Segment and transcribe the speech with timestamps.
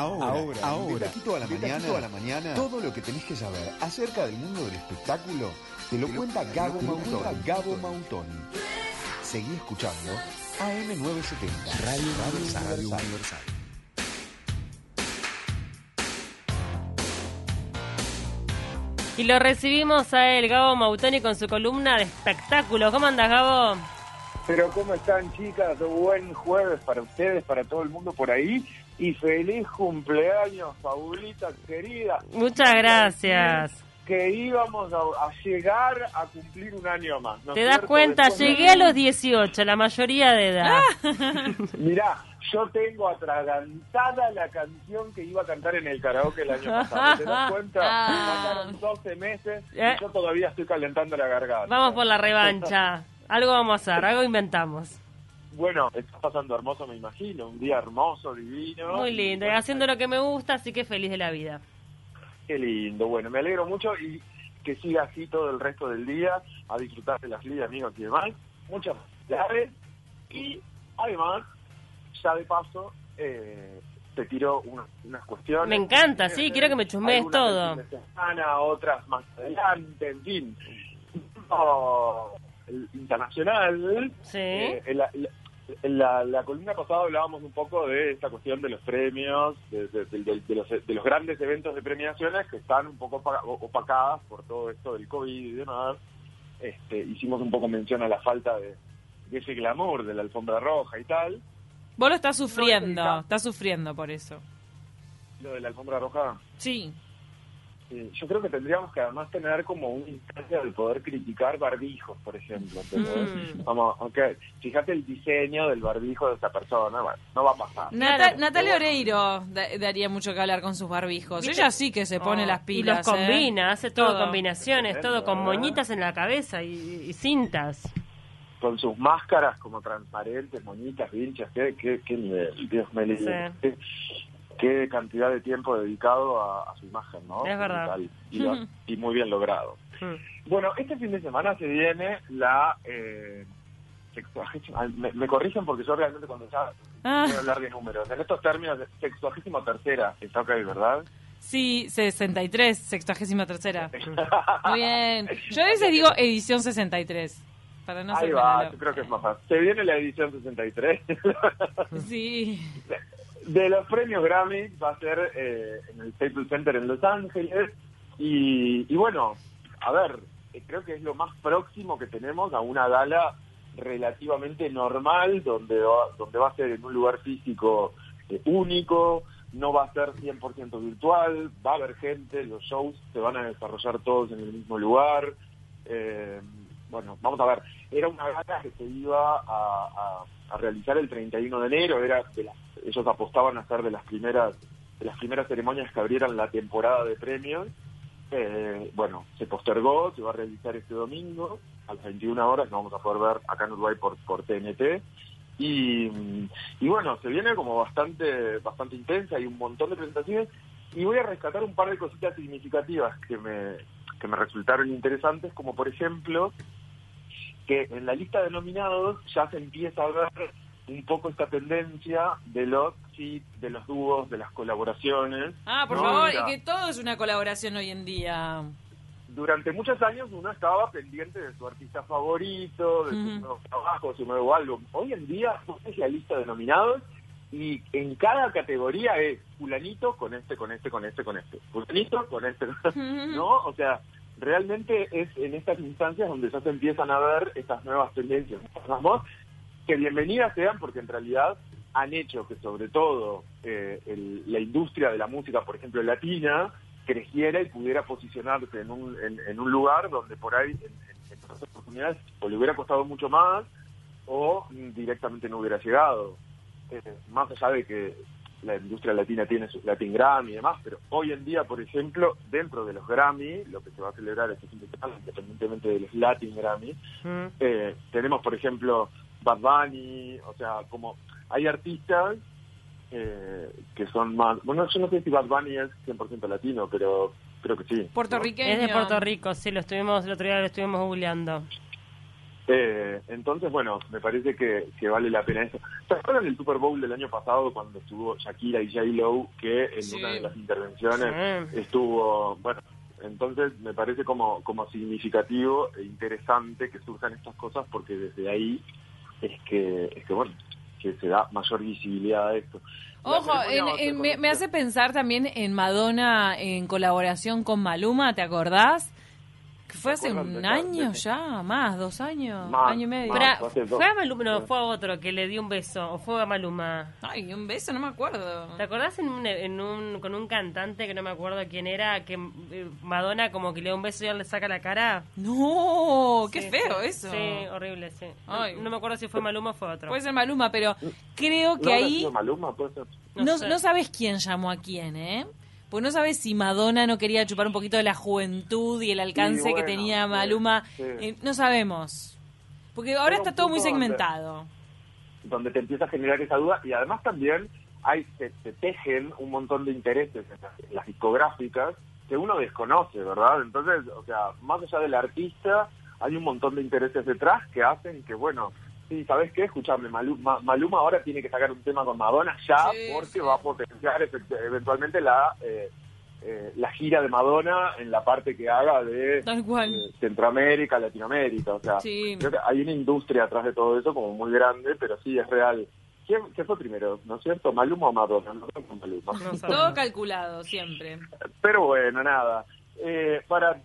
[0.00, 3.36] Ahora, ahora, ahora, de toda la mañana, a la mañana, todo lo que tenés que
[3.36, 5.50] saber acerca del mundo del espectáculo
[5.90, 7.42] te lo cuenta Gabo Mautoni.
[7.44, 8.40] Gabo Mautoni.
[9.22, 10.12] Seguí escuchando
[10.58, 12.06] AM970, Radio
[12.78, 13.38] Universal.
[19.18, 22.90] Y lo recibimos a él, Gabo Mautoni, con su columna de espectáculos.
[22.90, 23.76] ¿Cómo andas, Gabo?
[24.46, 25.78] Pero ¿cómo están, chicas?
[25.78, 28.64] Buen jueves para ustedes, para todo el mundo por ahí.
[29.00, 32.18] Y feliz cumpleaños, Paulita querida.
[32.34, 33.84] Muchas gracias.
[34.06, 37.40] Que íbamos a, llegar a cumplir un año más.
[37.54, 38.28] ¿Te das cuenta?
[38.28, 40.80] Llegué a los 18, la mayoría de edad.
[41.78, 42.18] Mirá,
[42.52, 47.16] yo tengo atragantada la canción que iba a cantar en el karaoke el año pasado.
[47.16, 47.80] ¿Te das cuenta?
[47.82, 48.34] Ah.
[48.44, 49.96] Pasaron 12 meses y eh.
[49.98, 51.74] yo todavía estoy calentando la garganta.
[51.74, 53.04] Vamos por la revancha.
[53.30, 55.00] Algo vamos a hacer, algo inventamos.
[55.52, 57.48] Bueno, está pasando hermoso, me imagino.
[57.48, 58.96] Un día hermoso, divino.
[58.96, 61.60] Muy lindo, y haciendo lo que me gusta, así que feliz de la vida.
[62.46, 63.06] Qué lindo.
[63.08, 64.22] Bueno, me alegro mucho y
[64.64, 68.02] que siga así todo el resto del día, a disfrutar de las ligas, amigos y
[68.02, 68.30] demás.
[68.68, 68.96] Muchas
[69.28, 69.70] gracias.
[70.30, 70.60] Y
[70.96, 71.42] además,
[72.22, 73.80] ya de paso, eh,
[74.14, 74.62] te tiro
[75.04, 75.68] unas cuestiones.
[75.68, 77.76] Me encanta, sí, quiero que me chusmees todo.
[77.88, 80.56] Semana, otras más adelante, en fin
[82.94, 84.12] internacional.
[84.22, 84.38] Sí.
[84.38, 84.96] Eh,
[85.82, 89.88] la, la, columna pasada hablábamos un poco de esta cuestión de los premios, de,
[90.48, 95.28] los, grandes eventos de premiaciones que están un poco opacadas por todo esto del COVID
[95.32, 95.96] y demás.
[96.60, 98.76] Este, hicimos un poco mención a la falta de,
[99.32, 101.40] ese glamour de la alfombra roja y tal.
[101.96, 104.40] Vos lo estás sufriendo, estás sufriendo por eso.
[105.40, 106.38] ¿Lo de la alfombra roja?
[106.58, 106.92] Sí
[107.90, 112.36] yo creo que tendríamos que además tener como una instancia de poder criticar barbijos, por
[112.36, 112.80] ejemplo.
[112.92, 113.64] Mm.
[113.64, 117.92] Vamos, okay, fíjate el diseño del barbijo de esta persona, bueno, no va a pasar.
[117.92, 119.44] Natalia Oreiro
[119.78, 121.46] daría mucho que hablar con sus barbijos.
[121.46, 123.06] Ella sí que se pone oh, las pilas.
[123.06, 123.26] Y los ¿eh?
[123.26, 127.92] combina, hace todo, combinaciones, todo con moñitas en la cabeza y, cintas
[128.60, 133.52] con sus máscaras como transparentes, moñitas, vinchas, qué, qué, qué nivel, Dios me libre
[134.60, 137.44] qué cantidad de tiempo dedicado a, su imagen, ¿no?
[137.46, 137.98] Es verdad.
[138.86, 139.76] Y, muy bien logrado.
[140.46, 142.76] Bueno, este fin de semana se viene la...
[142.84, 143.44] Eh,
[144.96, 146.72] me, me, corrigen porque yo realmente cuando ya
[147.04, 147.24] ah.
[147.26, 148.10] voy a hablar de números.
[148.10, 151.04] En estos términos, sextuagésima tercera, está ok, ¿verdad?
[151.38, 153.90] Sí, 63, sextuagésima tercera.
[154.64, 155.28] Muy bien.
[155.50, 157.42] Yo a veces digo edición 63.
[157.86, 159.48] Para no Ahí va, yo creo que es más fácil.
[159.48, 161.00] Se viene la edición 63.
[162.06, 162.60] sí.
[163.46, 167.70] de los premios Grammy va a ser eh, en el Staples Center en Los Ángeles
[168.18, 169.34] y, bueno,
[169.80, 170.20] a ver,
[170.52, 173.34] eh, creo que es lo más próximo que tenemos a una gala
[173.76, 177.94] relativamente normal donde va, donde va a ser en un lugar físico
[178.28, 179.22] eh, único,
[179.54, 183.46] no va a ser 100% virtual, va a haber gente, los shows se van a
[183.46, 185.32] desarrollar todos en el mismo lugar.
[186.90, 191.60] Bueno, vamos a ver, era una gala que se iba a, a realizar el 31
[191.60, 194.54] de enero, era de las ellos apostaban a ser de las primeras
[194.98, 197.68] de las primeras ceremonias que abrieran la temporada de premios.
[198.30, 201.58] Eh, bueno, se postergó, se va a realizar este domingo.
[201.88, 205.02] A las 21 horas, lo vamos a poder ver acá en Uruguay por, por TNT.
[205.58, 206.48] Y,
[206.80, 210.48] y bueno, se viene como bastante bastante intensa, hay un montón de presentaciones.
[210.94, 213.76] Y voy a rescatar un par de cositas significativas que me,
[214.20, 216.52] que me resultaron interesantes, como por ejemplo
[217.70, 220.50] que en la lista de nominados ya se empieza a ver
[220.88, 225.54] un poco esta tendencia de los sí, de los dúos, de las colaboraciones.
[225.66, 228.64] Ah, por favor, y que todo es una colaboración hoy en día.
[229.28, 234.24] Durante muchos años uno estaba pendiente de su artista favorito, de su nuevo trabajo, su
[234.24, 234.82] nuevo álbum.
[234.90, 237.00] Hoy en día es la lista de nominados
[237.52, 241.60] y en cada categoría es fulanito con este, con este, con este, con este.
[241.70, 242.66] Fulanito con este,
[242.96, 243.58] ¿no?
[243.64, 244.00] O sea,
[244.40, 248.60] realmente es en estas instancias donde ya se empiezan a ver estas nuevas tendencias.
[248.88, 249.24] ¿no?
[249.86, 251.58] que bienvenidas sean porque en realidad
[251.94, 254.00] han hecho que sobre todo eh,
[254.46, 256.72] la industria de la música, por ejemplo, latina,
[257.04, 262.18] creciera y pudiera posicionarse en un, en, un lugar donde por ahí en, otras oportunidades
[262.40, 263.64] o le hubiera costado mucho más
[264.26, 266.36] o directamente no hubiera llegado.
[266.92, 268.14] Eh, más allá de que
[268.62, 272.36] la industria latina tiene su Latin Grammy y demás, pero hoy en día, por ejemplo,
[272.50, 275.88] dentro de los Grammy, lo que se va a celebrar este fin de semana, independientemente
[275.88, 276.94] de los Latin Grammy,
[277.58, 279.08] eh, tenemos, por ejemplo,
[279.42, 281.16] Bad Bunny, o sea, como
[281.48, 282.36] hay artistas
[283.10, 284.58] eh, que son más...
[284.62, 288.08] Bueno, yo no sé si Bad Bunny es 100% latino, pero creo que sí.
[288.12, 288.68] Puertorriqueño.
[288.68, 291.62] Es de Puerto Rico, sí, lo estuvimos, el otro día lo estuvimos googleando.
[292.72, 295.80] Eh, entonces, bueno, me parece que, vale la pena eso.
[296.06, 299.06] ¿Se acuerdan del Super Bowl del año pasado cuando estuvo Shakira y J.
[299.06, 302.80] Lo, que en una de las intervenciones estuvo, bueno,
[303.22, 308.80] entonces me parece como, como significativo e interesante que surjan estas cosas porque desde ahí
[309.42, 310.52] es que, es que bueno,
[311.00, 312.80] que se da mayor visibilidad a esto.
[313.22, 313.52] Ojo,
[314.14, 319.12] me, me hace pensar también en Madonna en colaboración con Maluma, ¿te acordás?
[319.96, 323.34] Fue hace un año ya, más, dos años, año y medio.
[323.86, 326.12] ¿Fue a Maluma no, fue a otro que le dio un beso?
[326.12, 327.14] ¿O fue a Maluma?
[327.22, 328.66] Ay, un beso, no me acuerdo.
[328.76, 332.24] ¿Te acordás en un, en un, con un cantante que no me acuerdo quién era,
[332.24, 335.24] que eh, Madonna como que le da un beso y él le saca la cara?
[335.36, 337.30] No, qué feo eso.
[337.30, 338.26] Sí, horrible, sí.
[338.80, 340.08] No me acuerdo si fue Maluma o fue otro.
[340.08, 340.96] Puede ser Maluma, pero
[341.34, 342.26] creo que ahí...
[342.30, 343.06] Maluma, puede ser.
[343.34, 345.46] No, no sabes quién llamó a quién, ¿eh?
[345.90, 349.18] Pues no sabes si Madonna no quería chupar un poquito de la juventud y el
[349.18, 350.84] alcance que tenía Maluma.
[350.98, 352.38] Eh, no sabemos.
[352.94, 354.66] Porque ahora está todo muy segmentado.
[355.42, 357.68] Donde, te empieza a generar esa duda y además también
[358.04, 358.50] hay se,
[358.80, 361.96] tejen un montón de intereses en las, discográficas
[362.28, 363.60] que uno desconoce, ¿verdad?
[363.60, 365.88] Entonces, o sea, más allá del artista,
[366.20, 368.72] hay un montón de intereses detrás que hacen que, bueno,
[369.10, 369.64] sí, ¿sabes qué?
[369.64, 373.60] Escúchame, Maluma, Maluma ahora tiene que sacar un tema con Madonna ya porque va a
[373.60, 375.54] potenciar eventualmente la...
[375.60, 375.90] Eh,
[376.42, 379.42] eh, la gira de Madonna en la parte que haga de eh,
[380.20, 381.74] Centroamérica, Latinoamérica.
[381.74, 385.18] O sea, creo que hay una industria atrás de todo eso como muy grande, pero
[385.18, 385.86] sí es real.
[386.26, 387.20] ¿Quién, ¿Qué fue primero?
[387.26, 387.74] ¿No es cierto?
[387.74, 388.54] ¿Maluma o Madonna?
[388.54, 388.66] No
[388.96, 389.32] Maluma.
[389.60, 391.18] todo calculado, siempre.
[391.60, 392.64] Pero bueno, nada.
[393.02, 393.80] Eh, para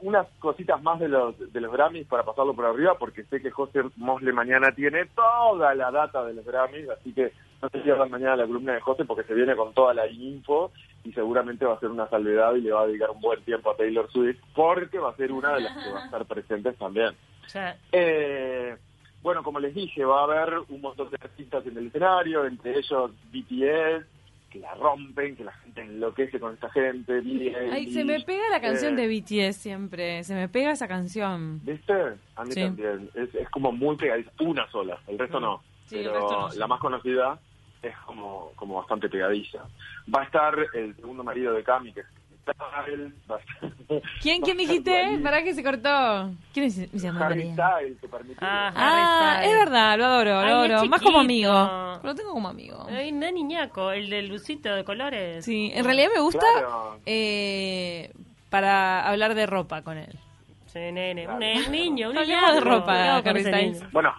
[0.00, 3.50] unas cositas más de los, de los Grammys para pasarlo por arriba, porque sé que
[3.50, 8.10] José Mosle mañana tiene toda la data de los Grammys, así que no se pierdan
[8.10, 10.72] mañana la columna de José porque se viene con toda la info
[11.04, 13.70] y seguramente va a ser una salvedad y le va a dedicar un buen tiempo
[13.70, 16.76] a Taylor Swift porque va a ser una de las que va a estar presentes
[16.76, 17.14] también.
[17.90, 18.76] Eh,
[19.22, 22.78] bueno, como les dije, va a haber un montón de artistas en el escenario, entre
[22.78, 24.06] ellos BTS,
[24.50, 27.22] que la rompen, que la gente enloquece con esta gente.
[27.72, 31.60] Ay, se me pega la canción de BTS siempre, se me pega esa canción.
[31.62, 31.94] ¿Viste?
[32.36, 33.08] A mí también.
[33.14, 35.62] Es, es, como muy pegadiza, una sola, el resto no.
[35.88, 37.38] pero la más conocida
[37.82, 39.64] es como, como bastante pegadiza.
[40.14, 42.06] Va a estar el segundo marido de Cami, que es
[44.20, 45.18] ¿Quién, quién dijiste?
[45.22, 46.30] ¿Para que se cortó?
[46.52, 47.04] ¿Quién es?
[47.04, 48.38] Harry Styles, te permitió.
[48.40, 50.84] Ah, ah es verdad, lo adoro, lo adoro.
[50.86, 51.52] Más como amigo.
[52.02, 52.86] Lo tengo como amigo.
[52.88, 55.44] Ay, no niñaco, el del lucito de colores.
[55.44, 56.46] Sí, en realidad me gusta
[57.06, 58.12] eh,
[58.48, 60.18] para hablar de ropa con él.
[60.72, 61.38] Sí, nene, un
[61.72, 63.22] niño, un niño de ropa.
[63.92, 64.14] Bueno,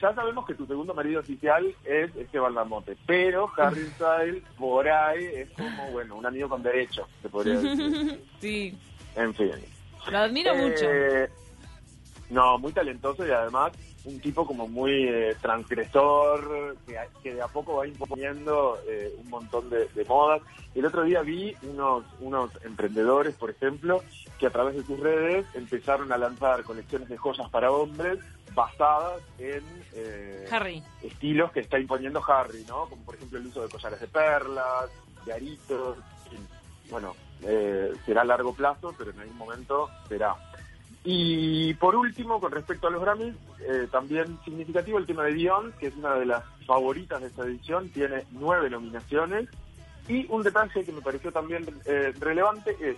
[0.00, 5.24] ya, sabemos que tu segundo marido oficial es Esteban Lamote, pero Harry Styles por ahí
[5.24, 8.24] es como, bueno, un amigo con derecho, se podría decir.
[8.40, 8.78] sí.
[9.16, 9.52] En fin.
[10.10, 10.84] Lo admiro mucho.
[10.84, 11.28] Eh,
[12.30, 13.72] no, muy talentoso y además
[14.04, 16.76] un tipo como muy eh, transgresor,
[17.22, 20.42] que, de a poco va imponiendo eh, un montón de, de, modas.
[20.74, 24.02] El otro día vi unos, unos emprendedores, por ejemplo,
[24.38, 28.18] que a través de sus redes empezaron a lanzar colecciones de joyas para hombres
[28.54, 29.62] basadas en
[29.94, 30.82] eh, Harry.
[31.02, 32.86] estilos que está imponiendo Harry, ¿no?
[32.86, 34.90] Como por ejemplo el uso de collares de perlas,
[35.24, 35.98] de aritos.
[36.90, 40.34] Bueno, eh, será a largo plazo, pero en algún momento será.
[41.04, 45.72] Y por último, con respecto a los Grammys, eh, también significativo el tema de Dion,
[45.80, 49.48] que es una de las favoritas de esta edición, tiene nueve nominaciones.
[50.08, 51.66] Y un detalle que me pareció también
[52.20, 52.96] relevante es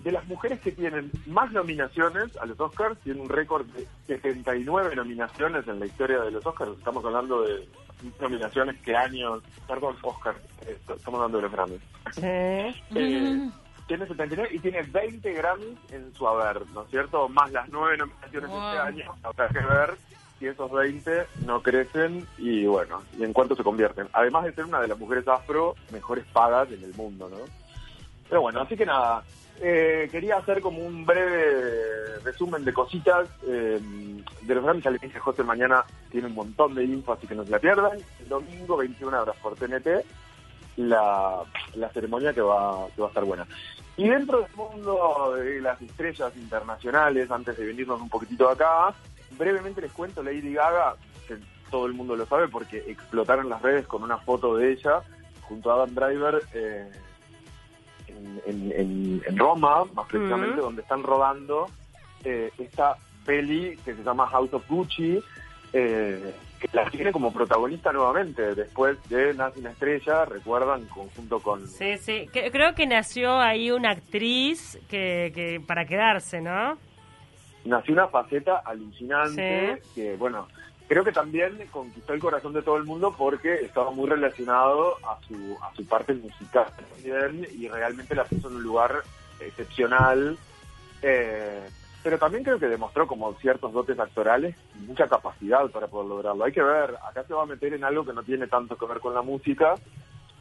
[0.00, 4.94] de las mujeres que tienen más nominaciones a los Oscars, tiene un récord de 79
[4.94, 6.72] nominaciones en la historia de los Oscars.
[6.78, 7.68] Estamos hablando de
[8.20, 11.80] nominaciones que años, perdón, Oscar, eh, estamos hablando de los Grammys.
[13.88, 17.28] Tiene 79 y tiene 20 Grammys en su haber, ¿no es cierto?
[17.28, 19.14] Más las 9 nominaciones este año.
[19.22, 19.94] Habrá que ver
[20.38, 24.06] si esos 20 no crecen y bueno, y en cuánto se convierten.
[24.12, 27.38] Además de ser una de las mujeres afro mejores pagas en el mundo, ¿no?
[28.28, 29.24] Pero bueno, así que nada,
[29.60, 33.80] eh, quería hacer como un breve resumen de cositas eh,
[34.42, 34.86] de los Grammys.
[34.86, 37.98] al dije José mañana tiene un montón de info, así que no se la pierdan.
[38.20, 40.04] El domingo, 21 horas por TNT,
[40.78, 41.44] la,
[41.92, 43.46] ceremonia que va, que va a estar buena.
[43.96, 48.94] Y dentro del mundo de las estrellas internacionales, antes de venirnos un poquitito acá,
[49.36, 50.94] brevemente les cuento Lady Gaga,
[51.26, 51.36] que
[51.70, 55.02] todo el mundo lo sabe porque explotaron las redes con una foto de ella
[55.42, 56.42] junto a Adam Driver.
[56.54, 56.90] Eh,
[58.46, 61.68] en, Roma, más precisamente, donde están rodando
[62.24, 65.22] eh, esta peli que se llama House of Gucci,
[65.72, 71.66] eh, que la tiene como protagonista nuevamente, después de Nace una estrella, recuerdan, conjunto con...
[71.66, 76.76] Sí, sí, creo que nació ahí una actriz que, que para quedarse, ¿no?
[77.68, 80.48] nació una faceta alucinante que, bueno,
[80.88, 85.18] creo que también conquistó el corazón de todo el mundo porque estaba muy relacionado a
[85.26, 86.72] su, a su parte musical
[87.54, 89.02] y realmente la puso en un lugar
[89.40, 90.38] excepcional.
[91.02, 91.68] Eh,
[92.02, 96.44] pero también creo que demostró como ciertos dotes actorales y mucha capacidad para poder lograrlo.
[96.44, 98.86] Hay que ver, acá se va a meter en algo que no tiene tanto que
[98.86, 99.74] ver con la música,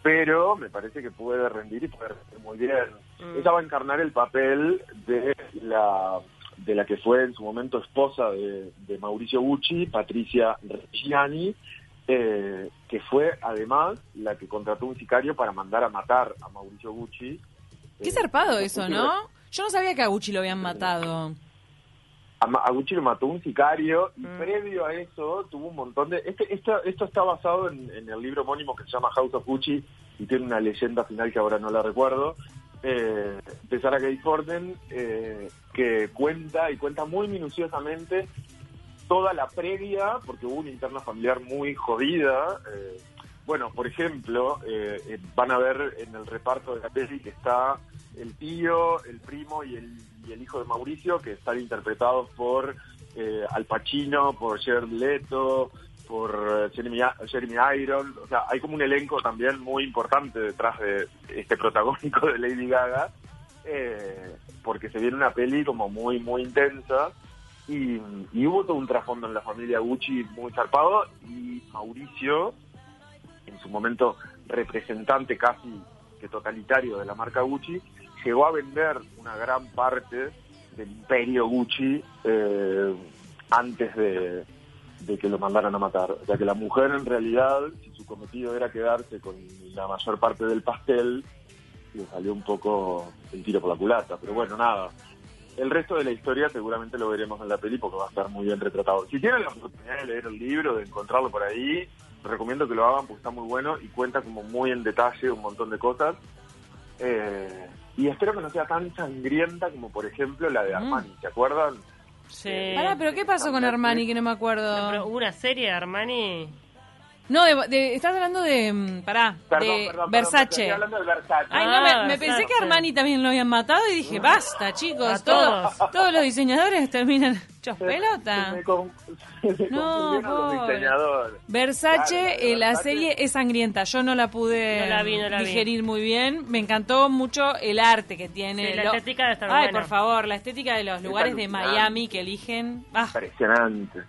[0.04, 2.86] pero me parece que puede rendir y puede rendir muy bien.
[3.20, 3.40] Mm.
[3.40, 6.20] Ella va a encarnar el papel de la
[6.58, 11.56] de la que fue en su momento esposa de, Mauricio Gucci, Patricia Reggiani,
[12.08, 16.92] eh, que fue además la que contrató un sicario para mandar a matar a Mauricio
[16.92, 17.40] Gucci.
[18.02, 19.12] Qué zarpado eh, eso, ¿no?
[19.52, 21.34] Yo no sabía que a Gucci lo habían matado
[22.40, 24.38] a, Gucci lo mató un sicario y mm.
[24.38, 26.22] previo a eso tuvo un montón de...
[26.26, 29.84] Este, esto, esto está basado en, el libro homónimo que se llama House of Gucci
[30.20, 32.36] y tiene una leyenda final que ahora no la recuerdo,
[32.84, 33.40] eh,
[33.70, 38.28] de Sarah Gay Forden, eh, que cuenta y cuenta muy minuciosamente
[39.08, 42.60] toda la previa, porque hubo una interna familiar muy jodida.
[42.74, 42.98] Eh,
[43.46, 47.78] bueno, por ejemplo, eh, van a ver en el reparto de la peli que está
[48.18, 49.98] el tío, el primo y el
[50.28, 52.76] y el hijo de Mauricio, que están interpretados por
[53.16, 55.72] eh, Al Pacino, por Jared Leto,
[56.08, 58.14] por eh, Jeremy, Jeremy Iron.
[58.24, 62.68] O sea, hay como un elenco también muy importante detrás de este protagónico de Lady
[62.68, 63.10] Gaga,
[63.66, 67.12] eh, porque se viene una peli como muy, muy intensa.
[67.68, 68.00] Y,
[68.32, 72.54] y, hubo todo un trasfondo en la familia Gucci muy zarpado y Mauricio,
[73.46, 74.16] en su momento
[74.48, 75.82] representante casi
[76.22, 77.82] que totalitario de la marca Gucci,
[78.24, 80.32] llegó a vender una gran parte
[80.76, 82.96] del imperio Gucci eh,
[83.50, 84.46] antes de,
[85.20, 86.12] que lo mandaran a matar.
[86.12, 89.36] O sea que la mujer en realidad, si su cometido era quedarse con
[89.74, 91.24] la mayor parte del pastel,
[91.94, 94.18] le salió un poco el tiro por la culata.
[94.18, 94.90] Pero bueno, nada.
[95.56, 98.30] El resto de la historia seguramente lo veremos en la peli porque va a estar
[98.30, 99.08] muy bien retratado.
[99.10, 101.88] Si tienen la oportunidad de leer el libro, de encontrarlo por ahí,
[102.24, 105.42] recomiendo que lo hagan porque está muy bueno y cuenta como muy en detalle un
[105.42, 106.16] montón de cosas.
[107.00, 110.78] Eh, y espero que no sea tan sangrienta como, por ejemplo, la de mm.
[110.78, 111.16] Armani.
[111.20, 111.74] ¿Se acuerdan?
[112.30, 112.76] Sí.
[112.98, 115.06] pero ¿qué pasó con Armani que no me acuerdo?
[115.06, 116.50] ¿Hubo una serie de Armani?
[117.30, 118.72] No, de, estás hablando de.
[118.72, 120.44] Mm, pará, de Versace.
[120.44, 121.48] estoy hablando de Versace.
[121.50, 125.24] Ay, no, me, ah, pensé que Armani también lo habían matado y dije, basta, chicos.
[125.24, 125.78] Todos.
[125.92, 128.56] todos los diseñadores terminan hechos pelota.
[129.72, 131.42] no, los diseñadores.
[131.48, 133.84] Versace, eh, la serie es sangrienta.
[133.84, 134.88] Yo no la pude
[135.40, 136.46] digerir muy bien.
[136.48, 138.74] Me encantó mucho el arte que tiene.
[138.74, 142.22] la estética de estar Ay, por favor, la estética de los lugares de Miami que
[142.22, 142.86] eligen.
[142.94, 143.06] Ah.
[143.08, 144.00] Impresionante.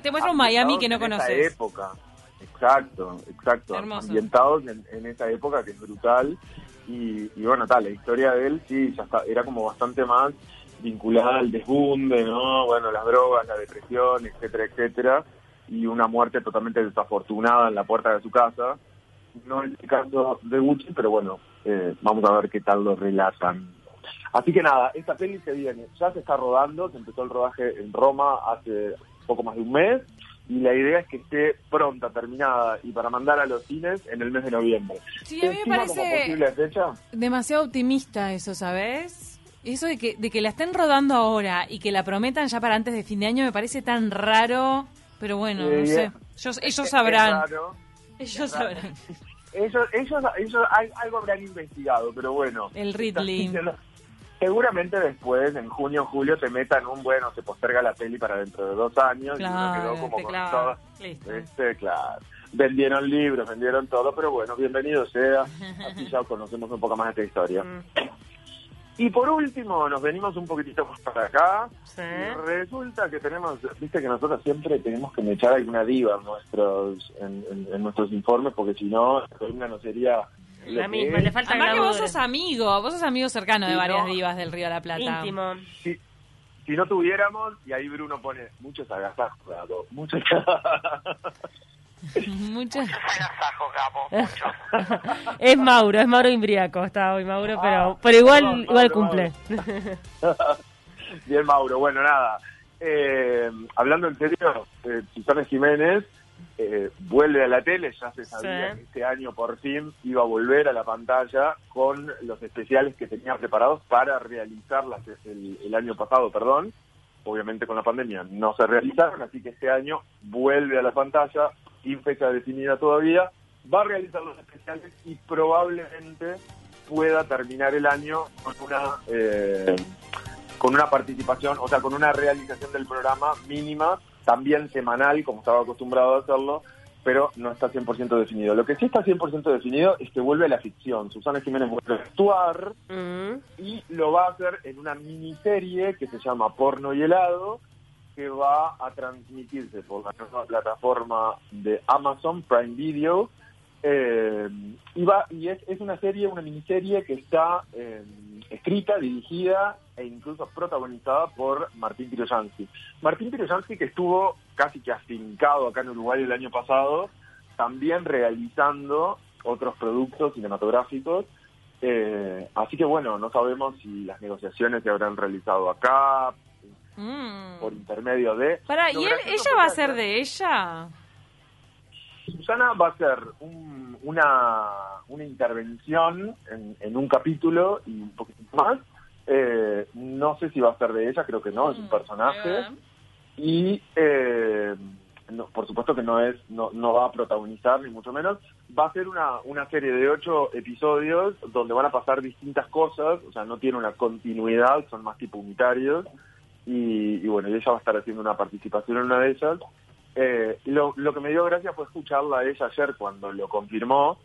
[0.00, 1.52] te, muestro un Miami que no conoces.
[1.52, 1.90] época
[2.40, 3.76] Exacto, exacto.
[3.76, 6.38] Ambientados en, esa época que es brutal.
[6.88, 10.32] Y, bueno, tal, la historia de él sí, ya está, era como bastante más
[10.80, 12.66] vinculada al desbunde, ¿no?
[12.66, 15.24] Bueno, las drogas, la depresión, etcétera, etcétera.
[15.68, 18.78] Y una muerte totalmente desafortunada en la puerta de su casa.
[19.46, 22.94] No en el caso de Gucci, pero bueno, eh, vamos a ver qué tal lo
[22.94, 23.74] relatan.
[24.32, 27.80] Así que nada, esta peli se viene, ya se está rodando, se empezó el rodaje
[27.80, 28.94] en Roma hace
[29.26, 30.02] poco más de un mes
[30.48, 34.22] y la idea es que esté pronta, terminada y para mandar a los cines en
[34.22, 34.98] el mes de noviembre.
[35.24, 36.38] Sí, a mí me parece
[37.12, 39.40] demasiado optimista eso, ¿sabes?
[39.64, 42.76] Eso de que, de que la estén rodando ahora y que la prometan ya para
[42.76, 44.86] antes de fin de año me parece tan raro,
[45.18, 46.12] pero bueno, no sé.
[46.62, 47.42] Ellos, sabrán.
[48.18, 48.94] ellos sabrán.
[49.52, 50.62] Ellos, ellos, ellos
[51.02, 52.70] algo habrán investigado, pero bueno.
[52.74, 53.50] El Ridley.
[54.38, 58.36] Seguramente después, en junio o julio, te metan un bueno, se posterga la peli para
[58.36, 60.76] dentro de dos años y uno quedó como con todo.
[61.00, 62.20] Este, claro.
[62.52, 65.42] Vendieron libros, vendieron todo, pero bueno, bienvenido sea.
[65.90, 67.64] Así ya conocemos un poco más de esta historia.
[67.64, 67.82] Mm.
[68.98, 71.68] Y por último, nos venimos un poquitito más para acá.
[72.46, 77.82] resulta que tenemos, viste que nosotros siempre tenemos que echar alguna diva en nuestros, en,
[77.82, 80.22] nuestros informes, porque si no, la no sería
[80.66, 84.06] la misma, le falta Además que vos sos amigo, vos sos amigo cercano de varias
[84.06, 85.02] divas del Río de la Plata.
[85.02, 85.54] Íntimo.
[85.82, 85.98] Si,
[86.64, 89.38] si no tuviéramos, y ahí Bruno pone muchos agasajos,
[89.90, 90.22] muchos
[92.26, 93.72] Muchos agasajos,
[94.10, 95.00] muchos.
[95.38, 99.32] es Mauro, es Mauro Imbriaco, está hoy Mauro, pero, ah, pero igual, igual cumple.
[101.26, 102.38] Bien, Mauro, bueno, nada.
[102.78, 106.04] Eh, hablando en serio, eh, Susana Jiménez
[106.58, 110.26] eh, vuelve a la tele, ya se sabía que este año por fin iba a
[110.26, 115.94] volver a la pantalla con los especiales que tenía preparados para realizarlas el, el año
[115.96, 116.72] pasado, perdón.
[117.24, 121.50] Obviamente con la pandemia no se realizaron, así que este año vuelve a la pantalla,
[121.82, 123.30] sin fecha definida todavía,
[123.72, 126.36] va a realizar los especiales y probablemente
[126.88, 129.76] pueda terminar el año con una eh,
[130.58, 135.62] con una participación, o sea, con una realización del programa mínima, también semanal, como estaba
[135.62, 136.62] acostumbrado a hacerlo,
[137.04, 138.56] pero no está 100% definido.
[138.56, 141.12] Lo que sí está 100% definido es que vuelve a la ficción.
[141.12, 142.72] Susana Jiménez vuelve a actuar
[143.58, 147.60] y lo va a hacer en una miniserie que se llama Porno y helado,
[148.16, 153.30] que va a transmitirse por la plataforma de Amazon Prime Video.
[153.84, 154.48] Eh,
[154.96, 158.02] y va, y es, es, una serie, una miniserie que está eh,
[158.50, 162.68] escrita, dirigida e incluso protagonizada por Martín Piroyansky.
[163.02, 167.10] Martín Piroyansky que estuvo casi que afincado acá en Uruguay el año pasado,
[167.56, 171.24] también realizando otros productos cinematográficos.
[171.82, 176.32] Eh, así que bueno, no sabemos si las negociaciones se habrán realizado acá,
[176.96, 177.60] mm.
[177.60, 178.58] por intermedio de...
[178.66, 180.88] Para, ¿y ella va a ser de ella?
[182.32, 183.18] Susana va a ser
[184.02, 184.70] una,
[185.08, 188.78] una intervención en, en un capítulo y un poquito más,
[189.26, 191.90] eh, no sé si va a ser de ella, creo que no, es un mm,
[191.90, 192.66] personaje.
[193.36, 194.74] Y eh,
[195.52, 198.38] por supuesto que no es no, no va a protagonizar, ni mucho menos.
[198.78, 203.20] Va a ser una, una serie de ocho episodios donde van a pasar distintas cosas,
[203.28, 206.06] o sea, no tiene una continuidad, son más tipo unitarios.
[206.64, 209.58] Y, bueno, y ella va a estar haciendo una participación en una de ellas.
[210.16, 214.18] Eh, lo, lo que me dio gracia fue escucharla a ella ayer cuando lo confirmó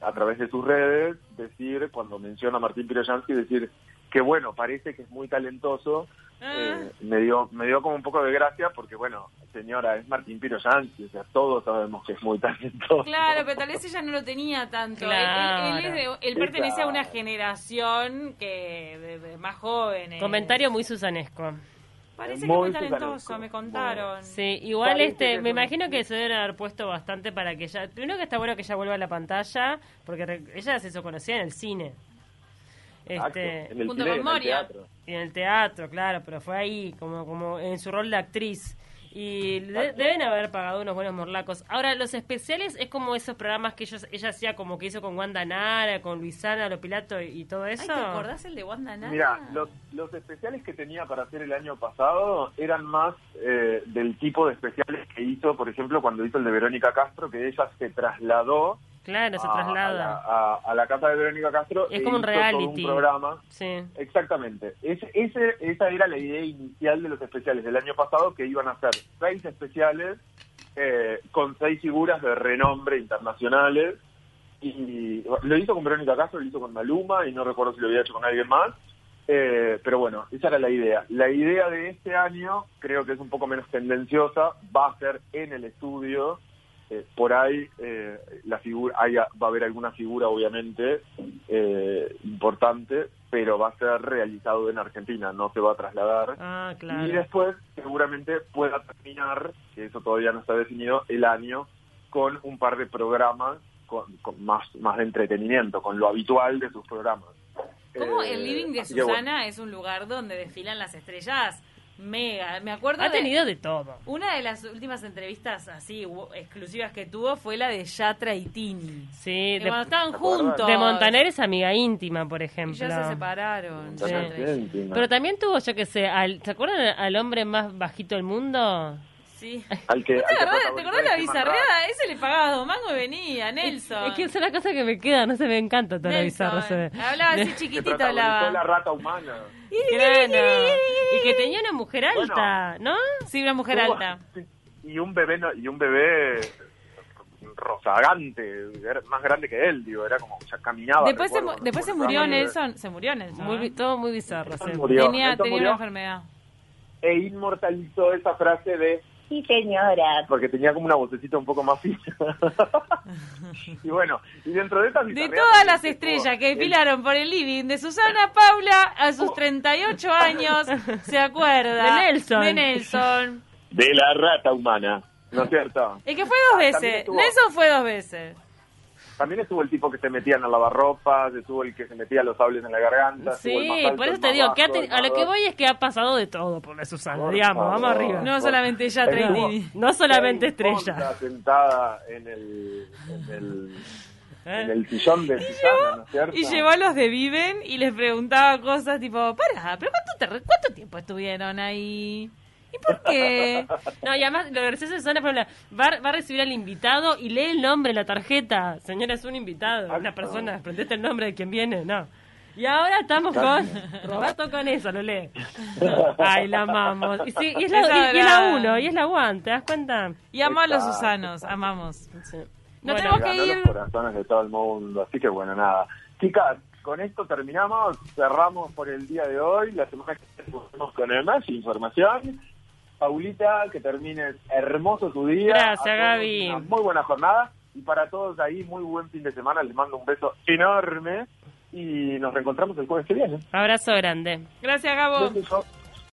[0.00, 3.70] a través de sus redes, decir, cuando menciona a Martín Piroyansky, decir,
[4.10, 6.06] que bueno, parece que es muy talentoso.
[6.40, 6.54] Ah.
[6.56, 10.38] Eh, me dio me dio como un poco de gracia porque, bueno, señora, es Martín
[10.38, 13.02] Piroyanqui, o sea, todos sabemos que es muy talentoso.
[13.04, 15.10] Claro, pero tal vez ella no lo tenía tanto.
[15.10, 20.20] Él, pertenece a una generación que de, más jóvenes.
[20.20, 21.54] Comentario muy susanesco.
[22.18, 24.24] Parece que es muy talentoso, me contaron.
[24.24, 28.16] Sí, igual este, me imagino que se deben haber puesto bastante para que ella, primero
[28.16, 31.42] que está bueno que ella vuelva a la pantalla, porque ella se hizo conocida en
[31.42, 31.92] el cine.
[33.06, 34.88] Este, en el, teatro.
[35.06, 38.76] Y en el teatro, claro, pero fue ahí, como, como en su rol de actriz.
[39.12, 41.64] Y deben haber pagado unos buenos morlacos.
[41.68, 45.16] Ahora, los especiales es como esos programas que ellos, ella hacía como que hizo con
[45.16, 47.86] Wanda Nara, con Luisana, Lo Pilato y, todo eso.
[47.86, 49.12] ¿te acordás el de Wanda Nara?
[49.12, 54.18] Mira, los, los especiales que tenía para hacer el año pasado eran más eh, del
[54.18, 57.70] tipo de especiales que hizo, por ejemplo, cuando hizo el de Verónica Castro, que ella
[57.78, 60.60] se trasladó Claro, se traslada.
[60.62, 61.88] A la, casa de Verónica Castro.
[61.88, 62.64] Es como un reality.
[62.64, 63.42] un programa.
[63.48, 63.82] Sí.
[63.96, 64.74] Exactamente.
[64.82, 65.10] Ese,
[65.60, 68.90] esa era la idea inicial de los especiales del año pasado, que iban a ser
[69.18, 70.18] seis especiales
[70.76, 73.94] eh, con seis figuras de renombre internacionales.
[74.60, 77.86] Y lo hizo con Verónica Castro, lo hizo con Maluma, y no recuerdo si lo
[77.86, 78.74] había hecho con alguien más.
[79.26, 81.06] Eh, pero bueno, esa era la idea.
[81.08, 85.22] La idea de este año, creo que es un poco menos tendenciosa, va a ser
[85.32, 86.40] en el estudio
[86.90, 88.96] eh, por ahí eh, la figura
[89.40, 91.02] va a haber alguna figura obviamente
[91.46, 96.36] eh, importante pero va a ser realizado en Argentina no se va a trasladar.
[96.38, 101.68] Ah, y después seguramente pueda terminar que eso todavía no está definido el año
[102.08, 104.06] con un par de programas con,
[104.38, 107.28] más más de entretenimiento con lo habitual de sus programas.
[107.98, 111.62] ¿Cómo el living de Susana es un lugar donde desfilan las estrellas
[111.98, 112.60] mega.
[112.60, 113.02] Me acuerdo.
[113.02, 113.98] Ha tenido de todo.
[114.06, 119.08] Una de las últimas entrevistas así exclusivas que tuvo fue la de Yatra y Tini.
[119.12, 120.66] Sí, de, cuando estaban juntos.
[120.66, 122.74] De Montaner es amiga íntima, por ejemplo.
[122.74, 123.96] Y ya se separaron.
[123.98, 128.98] Pero también tuvo, yo que sé, al, ¿se acuerdan al hombre más bajito del mundo?
[129.38, 129.64] Sí.
[129.86, 131.86] Al que, ¿Te, acordás, de la bizarreada?
[132.18, 134.06] Le pagaba dos mangos y venía, Nelson.
[134.06, 136.60] Es, que es una cosa que me queda, no se me encanta todo lo bizarro.
[136.62, 138.50] Se Hablaba así chiquitito, hablaba.
[138.50, 139.36] la rata humana.
[139.70, 142.96] Y que tenía una mujer alta, ¿no?
[143.26, 144.18] Sí, una mujer alta.
[144.82, 146.40] Y un bebé, y un bebé
[147.54, 148.66] rozagante,
[149.08, 151.06] más grande que él, digo, era como, ya caminaba.
[151.06, 153.44] Después, se, después se murió Nelson, se murió Nelson.
[153.44, 154.56] Muy, todo muy bizarro.
[154.86, 156.22] Tenía, tenía una enfermedad.
[157.00, 160.24] E inmortalizó esa frase de Sí, señora.
[160.26, 161.98] Porque tenía como una vocecita un poco más fina.
[163.84, 167.64] y bueno, y dentro de estas De todas las estrellas que desfilaron por el living
[167.64, 170.66] de Susana Paula a sus 38 años,
[171.02, 171.84] se acuerda.
[171.84, 172.40] De Nelson.
[172.40, 173.42] De Nelson.
[173.70, 176.00] De la rata humana, ¿no es cierto?
[176.06, 177.08] Es que fue dos ah, veces.
[177.08, 178.36] Nelson fue dos veces.
[179.18, 182.22] También estuvo el tipo que se metía en la lavarropas, estuvo el que se metía
[182.22, 183.32] los sables en la garganta.
[183.34, 186.28] Sí, por eso te digo, que a lo que voy es que ha pasado de
[186.28, 188.20] todo por la Susana, digamos, vamos arriba.
[188.22, 189.06] No solamente ella.
[189.74, 191.14] No solamente estrella.
[191.18, 193.76] sentada en el, en el,
[194.44, 196.36] en el sillón de Susana, ¿no es cierto?
[196.36, 200.72] Y llevó a los de Viven y les preguntaba cosas tipo, para, pero ¿cuánto, ¿cuánto
[200.74, 202.30] tiempo estuvieron ahí?
[202.72, 203.66] ¿Y por qué?
[204.04, 207.50] No, y además lo gracioso es Susana, va, va a recibir al invitado y lee
[207.50, 208.78] el nombre en la tarjeta.
[208.80, 212.06] Señora, es un invitado, una persona, aprendete el nombre de quien viene, no.
[212.58, 213.68] Y ahora estamos con
[214.04, 215.30] Roberto con eso, lo lee.
[216.18, 217.20] Ay, la amamos.
[217.24, 219.62] Y, sí, y es, la, y, es la uno, y es la one, ¿te das
[219.62, 220.12] cuenta?
[220.32, 222.08] Y amo a los Susanos, amamos.
[222.82, 223.56] No tenemos que ir...
[223.58, 225.86] los corazones de todo el mundo, así que bueno, nada.
[226.20, 231.24] Chicas, con esto terminamos, cerramos por el día de hoy, la semana que viene con
[231.24, 232.40] más información.
[232.98, 235.54] Paulita, que termines hermoso tu día.
[235.54, 236.52] Gracias, Gaby.
[236.68, 237.52] muy buena jornada.
[237.74, 239.62] Y para todos ahí, muy buen fin de semana.
[239.62, 241.26] Les mando un beso enorme.
[241.70, 243.38] Y nos reencontramos el jueves que viene.
[243.52, 244.40] Abrazo grande.
[244.62, 245.30] Gracias, Gabo.